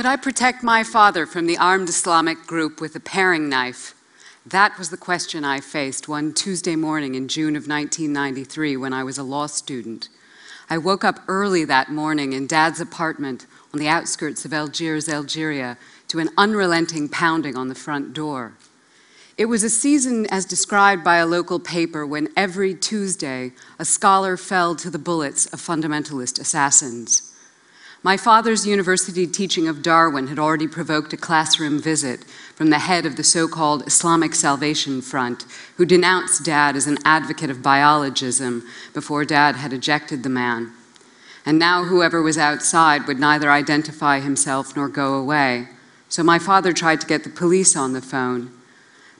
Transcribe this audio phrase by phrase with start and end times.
[0.00, 3.94] Could I protect my father from the armed Islamic group with a paring knife?
[4.46, 9.04] That was the question I faced one Tuesday morning in June of 1993 when I
[9.04, 10.08] was a law student.
[10.70, 13.44] I woke up early that morning in Dad's apartment
[13.74, 15.76] on the outskirts of Algiers, Algeria,
[16.08, 18.54] to an unrelenting pounding on the front door.
[19.36, 24.38] It was a season as described by a local paper when every Tuesday a scholar
[24.38, 27.29] fell to the bullets of fundamentalist assassins.
[28.02, 33.04] My father's university teaching of Darwin had already provoked a classroom visit from the head
[33.04, 35.44] of the so called Islamic Salvation Front,
[35.76, 38.62] who denounced Dad as an advocate of biologism
[38.94, 40.72] before Dad had ejected the man.
[41.44, 45.68] And now whoever was outside would neither identify himself nor go away.
[46.08, 48.50] So my father tried to get the police on the phone.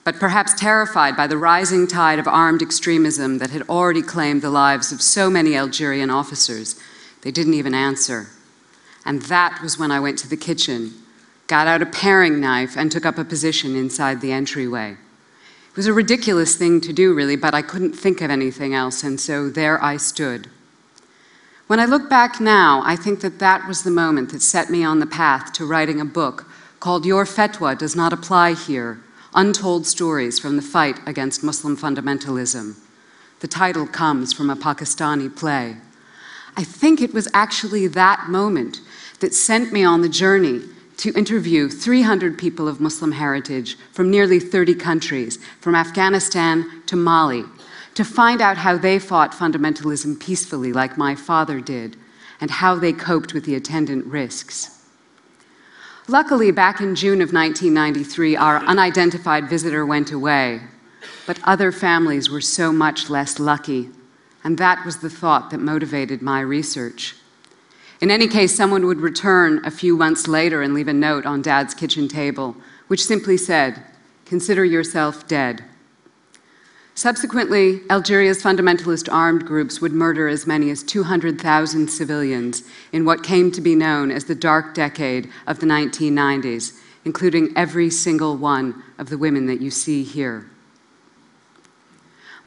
[0.03, 4.49] But perhaps terrified by the rising tide of armed extremism that had already claimed the
[4.49, 6.79] lives of so many Algerian officers,
[7.21, 8.29] they didn't even answer.
[9.05, 10.93] And that was when I went to the kitchen,
[11.47, 14.97] got out a paring knife, and took up a position inside the entryway.
[15.71, 19.03] It was a ridiculous thing to do, really, but I couldn't think of anything else,
[19.03, 20.49] and so there I stood.
[21.67, 24.83] When I look back now, I think that that was the moment that set me
[24.83, 26.45] on the path to writing a book
[26.81, 28.99] called Your Fatwa Does Not Apply Here
[29.33, 32.75] Untold Stories from the Fight Against Muslim Fundamentalism.
[33.39, 35.77] The title comes from a Pakistani play.
[36.57, 38.81] I think it was actually that moment
[39.21, 40.61] that sent me on the journey
[40.97, 47.43] to interview 300 people of Muslim heritage from nearly 30 countries, from Afghanistan to Mali,
[47.95, 51.97] to find out how they fought fundamentalism peacefully, like my father did,
[52.39, 54.85] and how they coped with the attendant risks.
[56.07, 60.61] Luckily, back in June of 1993, our unidentified visitor went away,
[61.25, 63.89] but other families were so much less lucky,
[64.43, 67.15] and that was the thought that motivated my research.
[68.01, 71.43] In any case, someone would return a few months later and leave a note on
[71.43, 72.55] Dad's kitchen table,
[72.87, 73.83] which simply said,
[74.25, 75.63] Consider yourself dead.
[76.95, 83.51] Subsequently, Algeria's fundamentalist armed groups would murder as many as 200,000 civilians in what came
[83.51, 89.09] to be known as the dark decade of the 1990s, including every single one of
[89.09, 90.47] the women that you see here.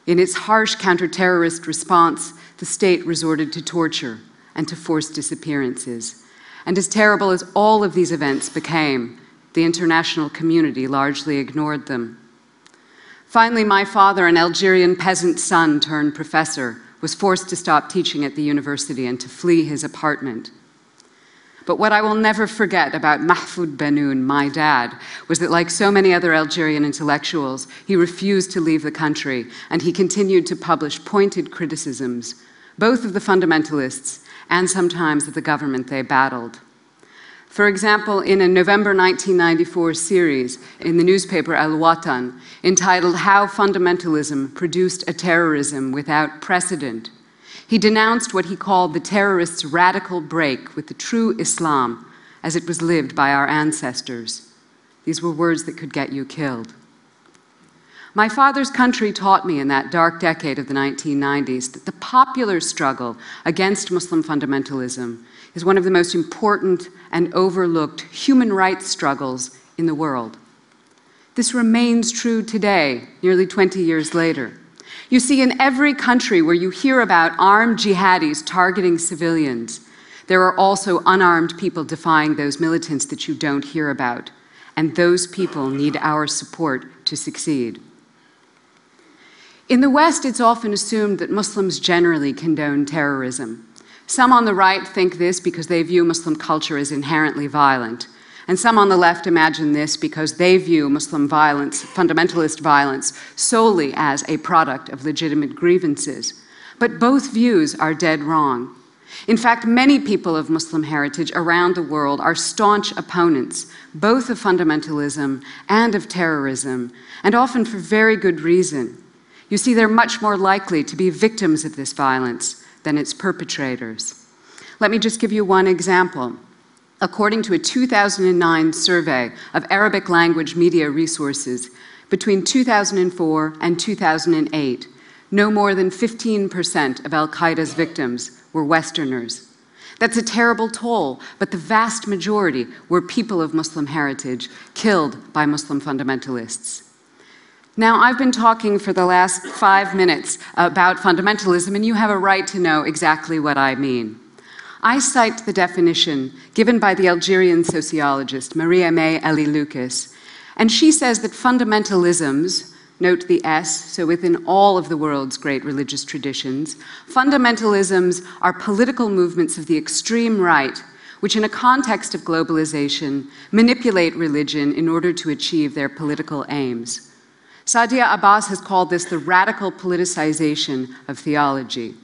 [0.05, 4.19] In its harsh counter-terrorist response, the state resorted to torture,
[4.55, 6.23] and to forced disappearances.
[6.65, 9.19] And as terrible as all of these events became,
[9.53, 12.19] the international community largely ignored them.
[13.25, 18.35] Finally, my father, an Algerian peasant son turned professor, was forced to stop teaching at
[18.35, 20.51] the university and to flee his apartment.
[21.65, 24.95] But what I will never forget about Mahfoud Bennoune, my dad,
[25.27, 29.81] was that, like so many other Algerian intellectuals, he refused to leave the country and
[29.81, 32.35] he continued to publish pointed criticisms,
[32.77, 36.59] both of the fundamentalists and sometimes the government they battled.
[37.47, 44.53] For example, in a November 1994 series in the newspaper Al Watan entitled How Fundamentalism
[44.53, 47.11] Produced a Terrorism Without Precedent,
[47.67, 52.05] he denounced what he called the terrorists' radical break with the true Islam
[52.43, 54.51] as it was lived by our ancestors.
[55.05, 56.73] These were words that could get you killed.
[58.17, 62.61] My father's country taught me in that dark decade of the 1990s that the popular
[62.61, 65.21] struggle against Muslim fundamentalism
[65.53, 70.37] is one of the most important and overlooked human rights struggles in the world.
[71.35, 74.61] This remains true today, nearly 20 years later.
[75.09, 79.81] You see, in every country where you hear about armed jihadis targeting civilians,
[80.27, 84.31] there are also unarmed people defying those militants that you don't hear about.
[84.77, 87.81] And those people need our support to succeed.
[89.67, 93.67] In the West, it's often assumed that Muslims generally condone terrorism.
[94.05, 98.07] Some on the right think this because they view Muslim culture as inherently violent.
[98.47, 103.91] And some on the left imagine this because they view Muslim violence, fundamentalist violence, solely
[103.95, 106.39] as a product of legitimate grievances.
[106.77, 108.75] But both views are dead wrong.
[109.27, 113.65] In fact, many people of Muslim heritage around the world are staunch opponents,
[113.95, 116.91] both of fundamentalism and of terrorism,
[117.23, 119.01] and often for very good reason.
[119.49, 124.25] You see, they're much more likely to be victims of this violence than its perpetrators.
[124.79, 126.35] Let me just give you one example.
[127.01, 131.69] According to a 2009 survey of Arabic language media resources,
[132.09, 134.87] between 2004 and 2008,
[135.31, 139.47] no more than 15% of Al Qaeda's victims were Westerners.
[139.99, 145.45] That's a terrible toll, but the vast majority were people of Muslim heritage killed by
[145.45, 146.84] Muslim fundamentalists.
[147.77, 152.17] Now, I've been talking for the last five minutes about fundamentalism, and you have a
[152.17, 154.17] right to know exactly what I mean.
[154.81, 160.15] I cite the definition given by the Algerian sociologist Marieme Hélie-Lucas,
[160.55, 165.65] and she says that fundamentalisms, note the S, so within all of the world's great
[165.65, 166.77] religious traditions,
[167.09, 170.81] fundamentalisms are political movements of the extreme right
[171.21, 177.11] which, in a context of globalization, manipulate religion in order to achieve their political aims.
[177.65, 181.95] Sadia Abbas has called this the radical politicization of theology.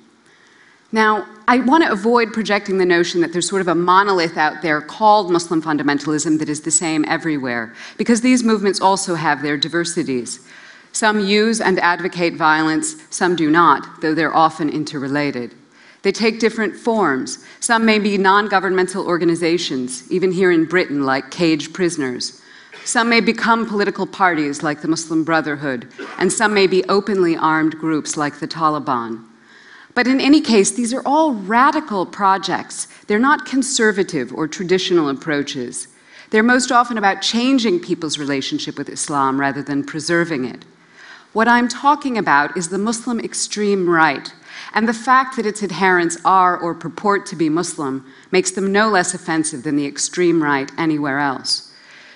[0.92, 4.64] Now, I want to avoid projecting the notion that there's sort of a monolith out
[4.64, 9.56] there called Muslim fundamentalism that is the same everywhere, because these movements also have their
[9.56, 10.46] diversities.
[10.94, 15.54] Some use and advocate violence, some do not, though they're often interrelated.
[16.02, 17.46] They take different forms.
[17.60, 22.41] Some may be non governmental organizations, even here in Britain, like Cageprisoners.
[22.84, 25.88] Some may become political parties, like the Muslim Brotherhood,
[26.18, 29.24] and some may be openly armed groups, like the Taliban.
[29.94, 32.88] But in any case, these are all radical projects.
[33.08, 35.90] They're not conservative or traditional approaches.
[36.30, 40.66] They're most often about changing people's relationship with Islam rather than preserving it.
[41.34, 44.34] What I'm talking about is the Muslim extreme right,
[44.74, 48.90] and the fact that its adherents are or purport to be Muslim makes them no
[48.90, 51.71] less offensive than the extreme right anywhere else.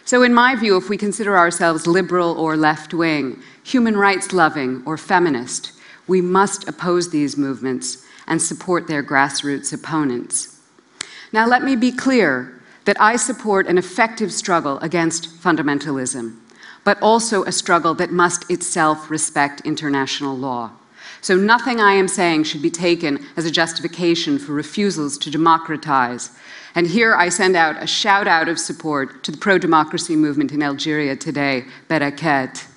[0.06, 4.84] So, in my view, if we consider ourselves liberal or left wing, human rights loving
[4.86, 5.72] or feminist,
[6.06, 10.60] we must oppose these movements and support their grassroots opponents.
[11.34, 16.38] Now, let me be clear that I support an effective struggle against fundamentalism,
[16.84, 20.72] but also a struggle that must itself respect international law.
[21.26, 26.30] So nothing I am saying should be taken as a justification for refusals to democratize.
[26.76, 30.52] And here I send out a shout out of support to the pro democracy movement
[30.52, 32.68] in Algeria today, Barakat.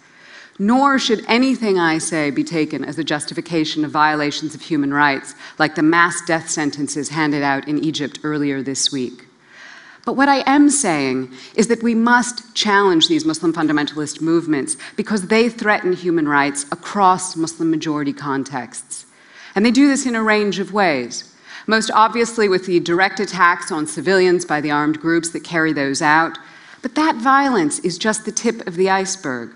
[0.59, 5.35] Nor should anything I say be taken as a justification of violations of human rights,
[5.59, 9.28] like the mass death sentences handed out in Egypt earlier this week.
[10.05, 15.29] But what I am saying is that we must challenge these Muslim fundamentalist movements because
[15.29, 19.05] they threaten human rights across Muslim majority contexts.
[19.55, 21.35] And they do this in a range of ways.
[21.67, 26.01] Most obviously, with the direct attacks on civilians by the armed groups that carry those
[26.01, 26.39] out.
[26.81, 29.55] But that violence is just the tip of the iceberg.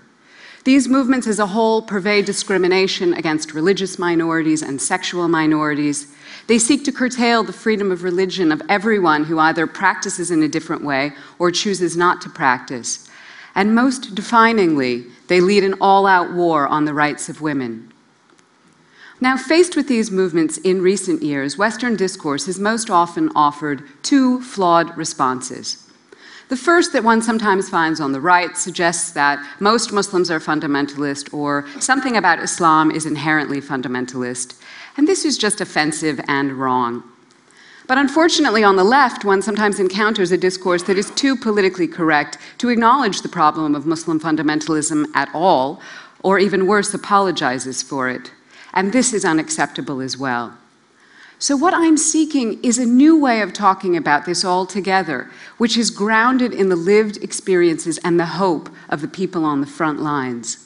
[0.63, 6.12] These movements as a whole pervade discrimination against religious minorities and sexual minorities.
[6.47, 10.49] They seek to curtail the freedom of religion of everyone who either practices in a
[10.49, 13.09] different way or chooses not to practice.
[13.55, 17.91] And most definingly, they lead an all out war on the rights of women.
[19.21, 24.41] Now, faced with these movements in recent years, Western discourse has most often offered two
[24.41, 25.87] flawed responses.
[26.49, 31.33] The first that one sometimes finds on the right suggests that most Muslims are fundamentalist
[31.33, 34.59] or something about Islam is inherently fundamentalist.
[34.97, 37.03] And this is just offensive and wrong.
[37.87, 42.37] But unfortunately, on the left, one sometimes encounters a discourse that is too politically correct
[42.59, 45.81] to acknowledge the problem of Muslim fundamentalism at all,
[46.21, 48.31] or even worse, apologizes for it.
[48.73, 50.57] And this is unacceptable as well.
[51.39, 55.89] So, what I'm seeking is a new way of talking about this altogether, which is
[55.89, 60.62] grounded in the lived experiences and the hope of the people on the front lines.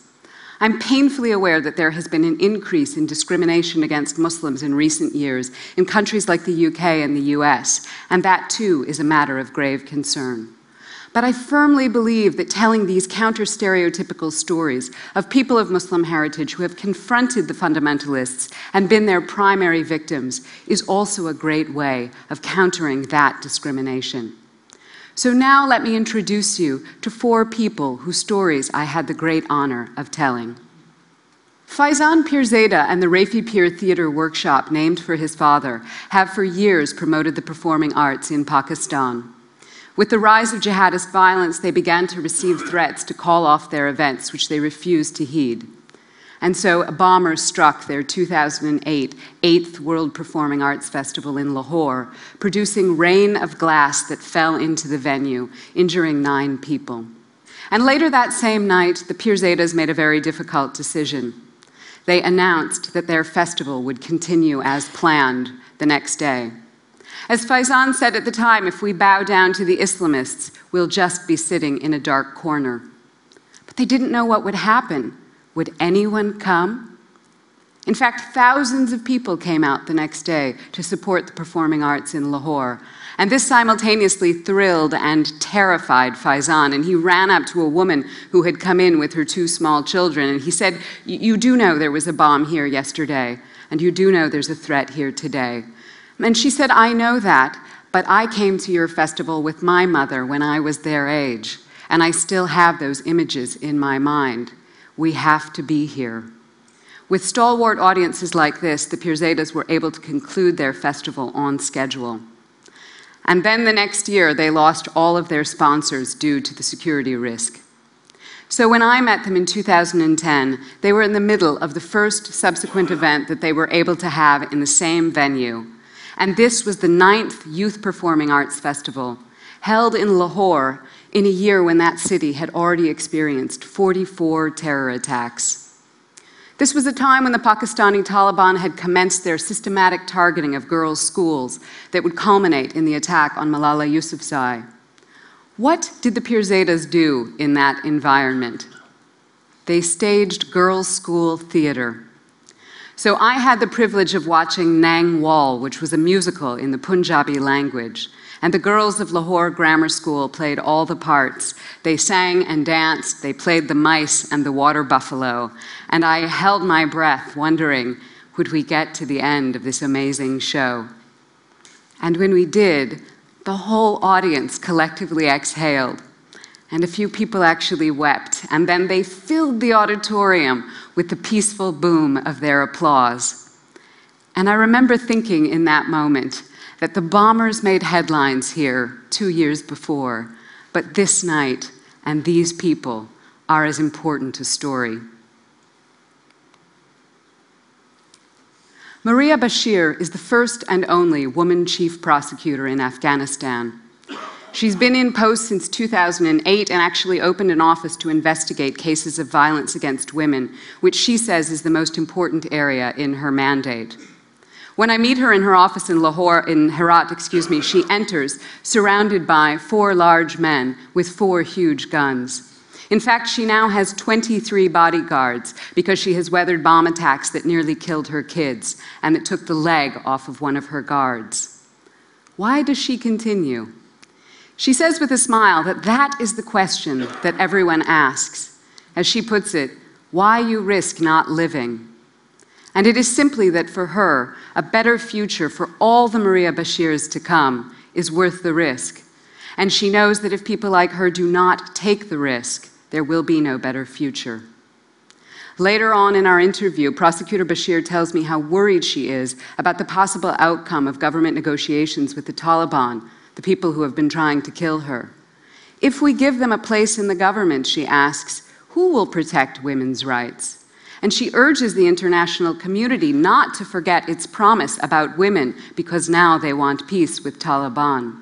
[0.59, 5.14] I'm painfully aware that there has been an increase in discrimination against Muslims in recent
[5.14, 9.37] years in countries like the UK and the US, and that too is a matter
[9.37, 10.54] of grave concern.
[11.14, 16.54] But I firmly believe that telling these counter stereotypical stories of people of Muslim heritage
[16.54, 22.11] who have confronted the fundamentalists and been their primary victims is also a great way
[22.30, 24.35] of countering that discrimination.
[25.18, 29.45] So now let me introduce you to four people whose stories I had the great
[29.50, 30.57] honor of telling.
[31.68, 36.94] Faizan Pirzada and the Rafi Peer Theatre Workshop, named for his father, have for years
[36.94, 39.33] promoted the performing arts in Pakistan.
[39.95, 43.88] With the rise of jihadist violence, they began to receive threats to call off their
[43.88, 45.68] events, which they refused to heed.
[46.42, 52.98] And so a bomber struck their 2008 8th World Performing Arts Festival in Lahore, producing
[52.98, 57.06] rain of glass that fell into the venue, injuring nine people.
[57.72, 61.34] And later that same night, the Pirzadas made a very difficult decision.
[62.06, 66.52] They announced that their festival would continue as planned the next day.
[67.30, 71.28] As Faizan said at the time, if we bow down to the Islamists, we'll just
[71.28, 72.82] be sitting in a dark corner.
[73.66, 75.18] But they didn't know what would happen.
[75.57, 76.99] Would anyone come?
[77.87, 82.14] In fact, thousands of people came out the next day to support the performing arts
[82.14, 82.80] in Lahore.
[83.18, 86.76] And this simultaneously thrilled and terrified Faizan.
[86.76, 89.83] And he ran up to a woman who had come in with her two small
[89.83, 90.30] children.
[90.30, 93.40] And he said, You do know there was a bomb here yesterday,
[93.71, 95.64] and you do know there's a threat here today.
[96.19, 97.59] And she said, I know that,
[97.92, 101.57] but I came to your festival with my mother when I was their age,
[101.90, 104.52] and I still have those images in my mind.
[104.97, 106.25] We have to be here.
[107.07, 112.19] With stalwart audiences like this, the Pirzadas were able to conclude their festival on schedule.
[113.23, 117.16] And then the next year, they lost all of their sponsors due to the security
[117.16, 117.61] risk.
[118.49, 122.27] So when I met them in 2010, they were in the middle of the first
[122.27, 125.66] subsequent event that they were able to have in the same venue.
[126.18, 129.18] And this was the ninth Youth Performing Arts Festival,
[129.61, 135.68] held in Lahore in a year when that city had already experienced 44 terror attacks.
[136.57, 141.06] This was a time when the Pakistani Taliban had commenced their systematic targeting of girls'
[141.06, 141.59] schools
[141.92, 144.66] that would culminate in the attack on Malala Yousafzai.
[145.57, 148.68] What did the Pirzadas do in that environment?
[149.66, 152.04] They staged girls' school theater.
[152.95, 156.80] So I had the privilege of watching Nang Wal, which was a musical in the
[156.80, 158.09] Punjabi language.
[158.42, 161.56] And the girls of Lahore Grammar School played all the parts.
[161.84, 165.52] They sang and danced, they played the mice and the water buffalo.
[165.90, 167.98] And I held my breath, wondering,
[168.38, 170.88] would we get to the end of this amazing show?
[172.02, 173.02] And when we did,
[173.46, 176.02] the whole audience collectively exhaled.
[176.70, 178.46] And a few people actually wept.
[178.52, 183.58] And then they filled the auditorium with the peaceful boom of their applause.
[184.36, 186.44] And I remember thinking in that moment,
[186.80, 190.30] that the bombers made headlines here two years before,
[190.74, 191.72] but this night
[192.06, 193.07] and these people
[193.50, 195.00] are as important a story.
[199.04, 203.80] Maria Bashir is the first and only woman chief prosecutor in Afghanistan.
[204.52, 209.28] She's been in post since 2008 and actually opened an office to investigate cases of
[209.28, 213.96] violence against women, which she says is the most important area in her mandate.
[214.78, 218.40] When I meet her in her office in Lahore, in Herat, excuse me, she enters
[218.62, 222.54] surrounded by four large men with four huge guns.
[222.92, 227.74] In fact, she now has 23 bodyguards because she has weathered bomb attacks that nearly
[227.74, 231.64] killed her kids and that took the leg off of one of her guards.
[232.36, 233.74] Why does she continue?
[234.57, 238.60] She says with a smile that that is the question that everyone asks.
[238.96, 239.72] As she puts it,
[240.12, 241.90] why you risk not living?
[242.78, 247.10] And it is simply that for her, a better future for all the Maria Bashirs
[247.10, 249.02] to come is worth the risk.
[249.57, 253.24] And she knows that if people like her do not take the risk, there will
[253.24, 254.44] be no better future.
[255.57, 259.84] Later on in our interview, Prosecutor Bashir tells me how worried she is about the
[259.84, 264.52] possible outcome of government negotiations with the Taliban, the people who have been trying to
[264.52, 265.12] kill her.
[265.81, 270.06] If we give them a place in the government, she asks, who will protect women's
[270.06, 270.64] rights?
[271.01, 276.37] And she urges the international community not to forget its promise about women because now
[276.37, 278.21] they want peace with Taliban.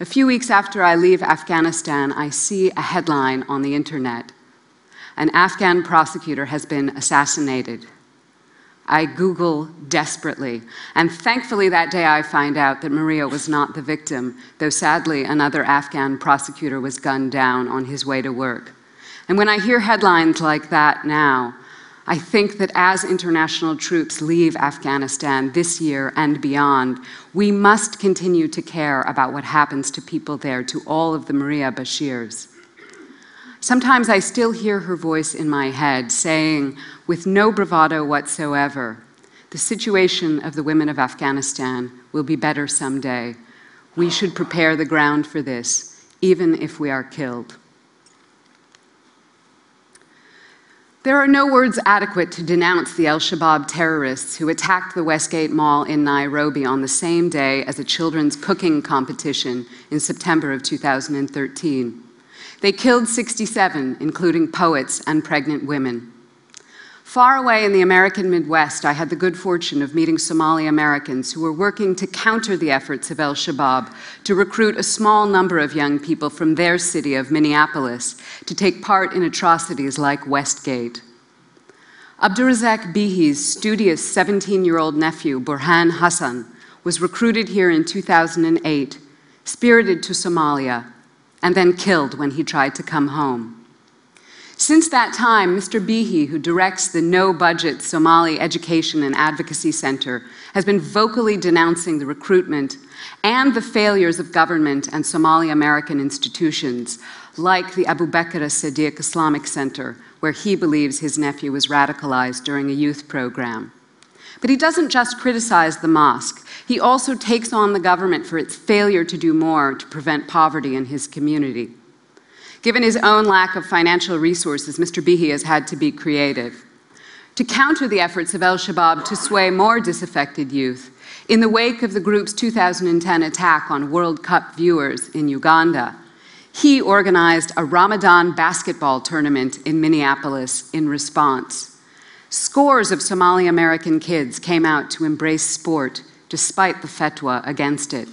[0.00, 4.32] A few weeks after I leave Afghanistan, I see a headline on the internet.
[5.16, 7.86] An Afghan prosecutor has been assassinated.
[8.86, 10.62] I Google desperately,
[10.94, 15.24] and thankfully that day I find out that Maria was not the victim, though sadly
[15.24, 18.72] another Afghan prosecutor was gunned down on his way to work.
[19.30, 21.54] And when I hear headlines like that now,
[22.08, 26.98] I think that as international troops leave Afghanistan this year and beyond,
[27.32, 31.32] we must continue to care about what happens to people there, to all of the
[31.32, 32.48] Maria Bashirs.
[33.60, 39.00] Sometimes I still hear her voice in my head saying, with no bravado whatsoever,
[39.50, 43.36] the situation of the women of Afghanistan will be better someday.
[43.94, 47.59] We should prepare the ground for this, even if we are killed.
[51.02, 55.50] There are no words adequate to denounce the Al Shabaab terrorists who attacked the Westgate
[55.50, 60.62] Mall in Nairobi on the same day as a children's cooking competition in September of
[60.62, 62.02] 2013.
[62.60, 66.12] They killed 67, including poets and pregnant women.
[67.10, 71.32] Far away in the American Midwest, I had the good fortune of meeting Somali Americans
[71.32, 75.58] who were working to counter the efforts of El Shabaab to recruit a small number
[75.58, 78.14] of young people from their city of Minneapolis
[78.46, 81.02] to take part in atrocities like Westgate.
[82.22, 86.46] Abdurazak Bihi's studious 17 year old nephew, Burhan Hassan,
[86.84, 88.98] was recruited here in 2008,
[89.42, 90.92] spirited to Somalia,
[91.42, 93.59] and then killed when he tried to come home.
[94.60, 95.80] Since that time, Mr.
[95.80, 101.98] Bihi, who directs the no budget Somali Education and Advocacy Center, has been vocally denouncing
[101.98, 102.76] the recruitment
[103.24, 106.98] and the failures of government and Somali American institutions,
[107.38, 112.68] like the Abu Bakr as-Siddiq Islamic Center, where he believes his nephew was radicalized during
[112.68, 113.72] a youth program.
[114.42, 118.56] But he doesn't just criticize the mosque, he also takes on the government for its
[118.56, 121.70] failure to do more to prevent poverty in his community.
[122.62, 125.02] Given his own lack of financial resources, Mr.
[125.02, 126.64] Bihi has had to be creative.
[127.36, 130.90] To counter the efforts of El Shabaab to sway more disaffected youth,
[131.28, 135.96] in the wake of the group's 2010 attack on World Cup viewers in Uganda,
[136.52, 141.78] he organized a Ramadan basketball tournament in Minneapolis in response.
[142.28, 148.08] Scores of Somali American kids came out to embrace sport despite the fatwa against it.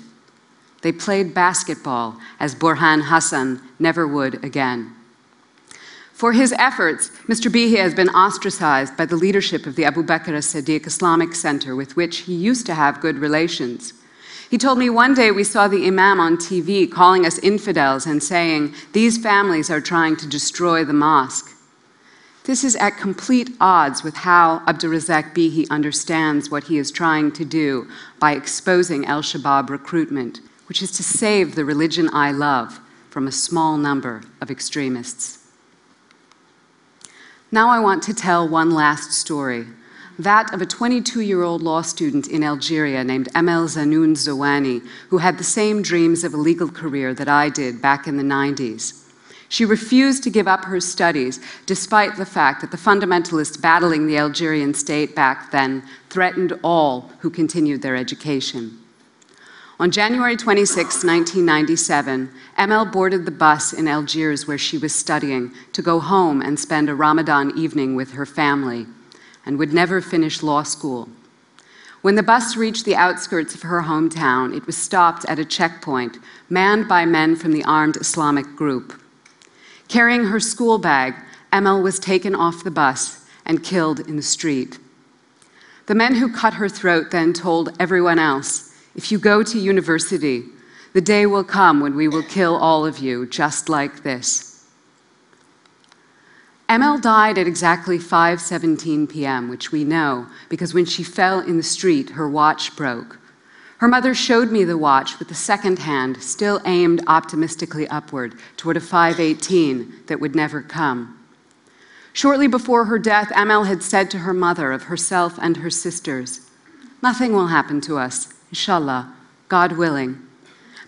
[0.87, 4.95] They played basketball as Burhan Hassan never would again.
[6.13, 7.51] For his efforts, Mr.
[7.51, 11.97] Bihi has been ostracized by the leadership of the Abu Bakr as-Siddiq Islamic Center with
[11.97, 13.91] which he used to have good relations.
[14.49, 18.23] He told me one day we saw the imam on TV calling us infidels and
[18.23, 21.51] saying, these families are trying to destroy the mosque.
[22.45, 27.43] This is at complete odds with how Abdulrazak Bihi understands what he is trying to
[27.43, 27.89] do
[28.19, 33.31] by exposing Al Shabaab recruitment, which is to save the religion I love from a
[33.31, 35.39] small number of extremists.
[37.51, 39.65] Now I want to tell one last story,
[40.19, 45.19] that of a 22 year old law student in Algeria named Amel Zanoun Zowani, who
[45.19, 49.03] had the same dreams of a legal career that I did back in the 90s.
[49.49, 54.17] She refused to give up her studies, despite the fact that the fundamentalists battling the
[54.17, 58.77] Algerian state back then threatened all who continued their education.
[59.79, 65.83] On January 26, 1997, Amel boarded the bus in Algiers where she was studying to
[65.83, 68.87] go home and spend a Ramadan evening with her family,
[69.45, 71.09] and would never finish law school.
[72.01, 76.17] When the bus reached the outskirts of her hometown, it was stopped at a checkpoint
[76.49, 78.99] manned by men from the armed Islamic group.
[79.87, 81.13] Carrying her school bag,
[81.53, 84.79] Amel was taken off the bus and killed in the street.
[85.85, 88.66] The men who cut her throat then told everyone else,
[88.97, 90.43] if you go to university,
[90.93, 94.65] the day will come when we will kill all of you just like this.
[96.67, 101.63] Amel died at exactly 5:17 p.m., which we know because when she fell in the
[101.63, 103.19] street, her watch broke.
[103.77, 108.75] Her mother showed me the watch with the second hand still aimed optimistically upward toward
[108.75, 111.13] a 518 that would never come.
[112.11, 116.41] Shortly before her death, Amel had said to her mother of herself and her sisters,
[117.03, 119.13] Nothing will happen to us, inshallah,
[119.49, 120.21] God willing.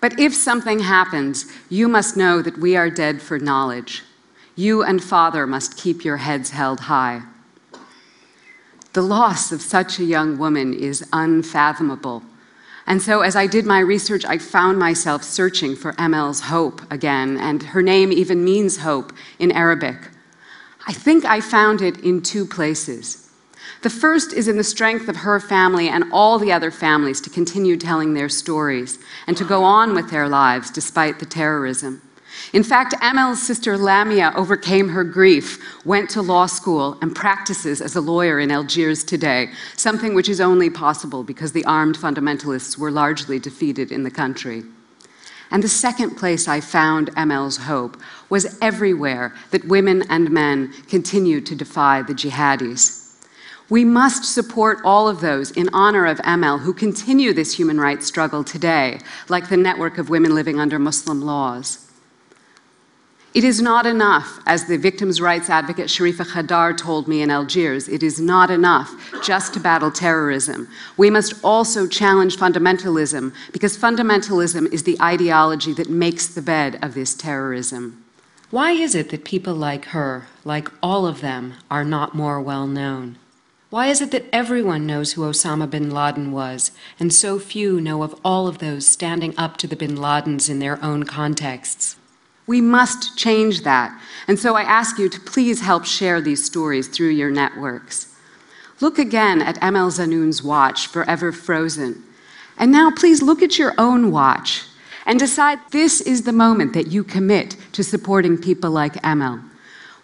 [0.01, 4.03] But if something happens, you must know that we are dead for knowledge.
[4.55, 7.23] You and Father must keep your heads held high.
[8.93, 12.23] The loss of such a young woman is unfathomable.
[12.87, 17.37] And so, as I did my research, I found myself searching for Amel's hope again,
[17.37, 20.09] and her name even means hope in Arabic.
[20.87, 23.28] I think I found it in two places.
[23.81, 27.29] The first is in the strength of her family and all the other families to
[27.29, 32.01] continue telling their stories and to go on with their lives despite the terrorism.
[32.53, 37.95] In fact, Amel's sister Lamia overcame her grief, went to law school, and practices as
[37.95, 42.91] a lawyer in Algiers today, something which is only possible because the armed fundamentalists were
[42.91, 44.63] largely defeated in the country.
[45.51, 47.97] And the second place I found Amel's hope
[48.29, 52.98] was everywhere that women and men continued to defy the jihadis.
[53.69, 58.07] We must support all of those in honor of Amel who continue this human rights
[58.07, 61.85] struggle today, like the network of women living under Muslim laws.
[63.31, 67.87] It is not enough, as the victims' rights advocate Cherifa Kheddar told me in Algiers,
[67.87, 68.91] it is not enough
[69.23, 70.67] just to battle terrorism.
[70.97, 76.95] We must also challenge fundamentalism, because fundamentalism is the ideology that makes the bed of
[76.95, 78.03] this terrorism.
[78.49, 82.65] Why is it that people like her, like all of them, are not more well
[82.65, 83.18] known?
[83.69, 88.01] Why is it that everyone knows who Osama bin Laden was, and so few know
[88.01, 91.95] of all of those standing up to the bin Ladens in their own contexts?
[92.47, 93.95] We must change that.
[94.27, 98.15] And so I ask you to please help share these stories through your networks.
[98.81, 102.03] Look again at Amel Zanoun's watch, Forever Frozen.
[102.57, 104.63] And now please look at your own watch
[105.05, 109.41] and decide this is the moment that you commit to supporting people like Amel.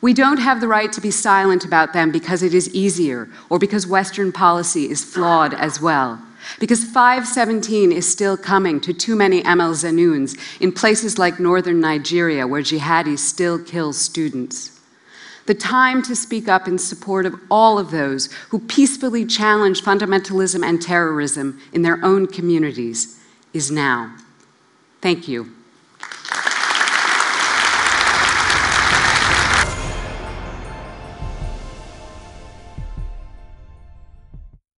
[0.05, 3.57] We don't have the right to be silent about them because it is easier or
[3.57, 6.21] because Western policy is flawed as well.
[6.59, 12.45] Because 517 is still coming to too many Amel Zanouns in places like northern Nigeria
[12.45, 14.79] where jihadis still kill students.
[15.47, 20.63] The time to speak up in support of all of those who peacefully challenge fundamentalism
[20.63, 23.19] and terrorism in their own communities
[23.53, 24.15] is now.
[25.01, 25.54] Thank you.